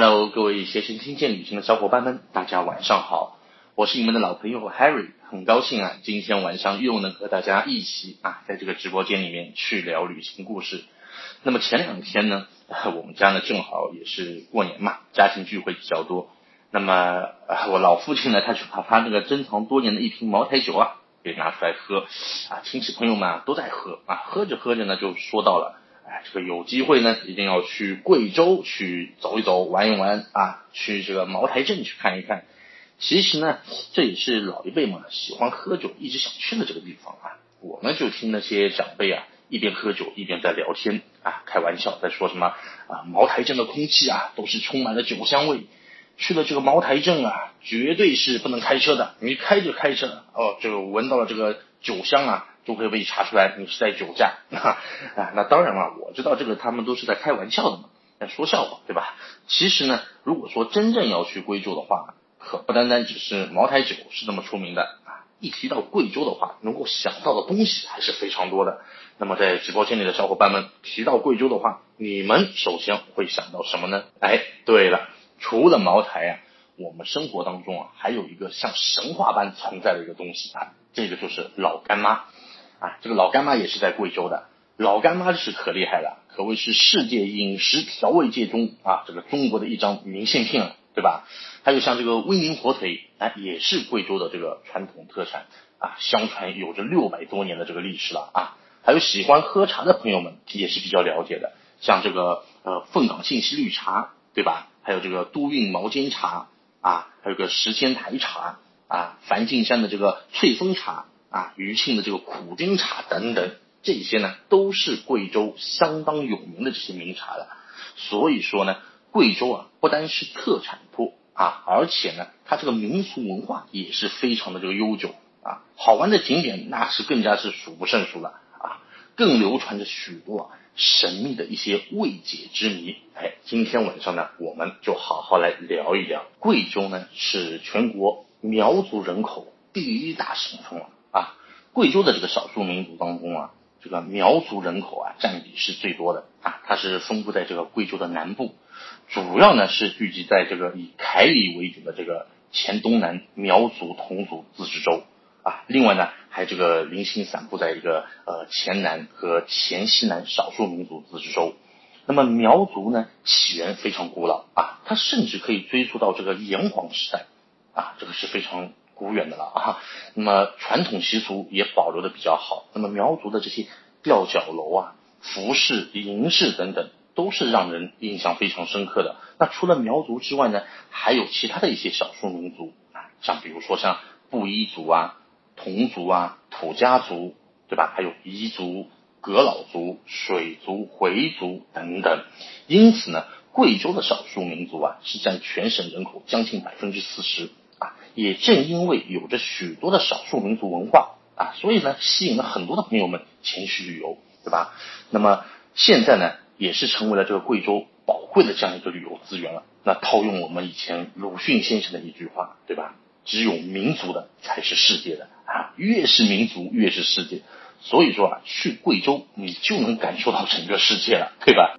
[0.00, 3.36] Hello，各位携程听见旅行的小伙伴们，大家晚上好，
[3.74, 10.84] 我是你们的老朋友 Harry，很高兴啊，今天晚上又能和大家一起啊，在这个直播间里面去聊旅行故事。
[11.42, 12.46] 那么前两天呢，
[12.94, 16.30] 我们家呢正好也是过年嘛，家庭聚会比较多。
[16.70, 17.30] 那么
[17.72, 20.92] 我老父亲呢，他就把他那个珍藏多年的一瓶茅台酒啊，
[21.24, 22.06] 给拿出来喝
[22.50, 25.80] 啊，亲戚朋友们啊都在喝啊，喝着喝着呢，就说到了。
[26.10, 32.44] 哎，这个有机会呢，一定要去贵州去走一走、玩一玩啊，去这个茅台镇去看一看。
[32.98, 33.58] 其实呢，
[33.92, 37.36] 这也是老一辈嘛喜欢喝酒、一直想去的这个地方啊。
[37.60, 45.66] 我呢就听那些长辈啊，一边喝酒一边在聊天啊，开玩笑在说什么啊，茅台镇的空气啊都是充满了酒香味。
[46.16, 52.48] 去了这个茅台镇啊，绝对是不能开车的，你开着开着哦，就闻到了这个酒香啊。
[52.68, 54.76] 都会被查出来你是在酒驾 啊！
[55.34, 57.84] 那当然了，我知道这个他们都是在开玩笑的嘛，
[58.20, 59.16] 在说笑话，对吧？
[59.46, 65.24] 其实呢，如果说真正要去贵州的话，可不单单只是茅台酒是那么出名的啊！
[65.40, 68.82] 一提到贵州的话，能够想到的东西还是非常多的。
[69.16, 74.04] 那么在直播间里的小伙伴们提到贵州的话，你们首先会想到什么呢？
[74.20, 75.08] 哎，对了，
[75.38, 76.32] 除了茅台啊，
[76.76, 82.26] 我们生活当中啊还有一个像神话般存在的一个东西啊，这个就是老干妈。
[82.80, 91.24] 啊，这个老干妈也是在贵州的，老干妈是可厉害了，可谓是世界饮食调味界中啊，这个中国的一张明信片了，对吧？
[91.64, 95.46] 还有像这个威宁火腿，哎，也是贵州的这个传统特产
[95.78, 98.56] 啊，相传有着六百多年的这个历史了啊。
[98.84, 104.68] 还有喜欢喝茶的朋友们也是比较了解的，像这个呃凤岗信息绿茶，对吧？
[104.82, 106.46] 还有这个都韵毛尖茶
[106.80, 111.06] 啊，还有个石仙台茶啊，梵净山的这个翠峰茶。
[111.30, 113.50] 啊，余庆的这个苦丁茶等等，
[113.82, 117.48] 这些呢都是贵州相当有名的这些名茶了。
[117.96, 118.76] 所以说呢，
[119.10, 128.80] 贵州啊不单是特产多啊，而且呢，它这个民俗文化也是非常的这个悠久啊，好玩的景点那是更加是数不胜数了啊，
[129.14, 132.96] 更流传着许多啊神秘的一些未解之谜。
[133.14, 136.24] 哎，今天晚上呢，我们就好好来聊一聊。
[136.38, 140.88] 贵州呢是全国苗族人口第一大省份了。
[141.10, 141.34] 啊
[141.72, 148.54] 贵州的这个少数民族当中啊，这个苗族人口啊占比是最多的啊，它是分布在这个贵州的南部，
[149.08, 155.04] 主要呢是聚集在这个以凯里为主的这个黔东南苗族侗族自治州
[155.44, 161.54] 啊，另外呢还这个零星散布在一个呃黔南和黔西南少数民族自治州。
[162.06, 167.26] 那么苗族呢起源非常古老啊，它甚至可以追溯到这个炎黄时代
[167.72, 168.72] 啊，这个是非常。
[168.98, 169.78] 古远的了啊，
[170.14, 172.64] 那么传统习俗也保留的比较好。
[172.72, 173.66] 那么苗族的这些
[174.02, 179.16] 吊脚楼啊、服饰、银饰等等，都是让人印象非常深刻的。
[179.38, 183.98] 那除了苗族之外呢，还有其他的一些少数民族啊，像比如说像
[184.30, 185.20] 布依族啊、
[185.56, 187.36] 侗族啊、土家族，
[187.68, 187.92] 对吧？
[187.96, 188.88] 还有彝族、
[189.22, 192.24] 仡佬族、水族、回族等等。
[192.66, 197.50] 因此呢，贵州的少数民族啊，是占全省人口将近百分之四十。
[198.18, 204.74] 也正因为有着许多的少数民族文化啊，所以呢，吸引了很多的朋友们前去旅游，对吧？
[205.10, 205.44] 那么
[205.76, 209.62] 现在呢，也是成为了这个贵州宝贵的这样一个旅游资源了。
[209.84, 212.96] 那套用我们以前鲁迅先生的一句话，对吧？
[213.24, 217.42] 只有民族的才是世界的啊，越是民族越是世界。
[217.80, 221.78] 所以说啊，去贵州你就能感受到整个世界了，对吧？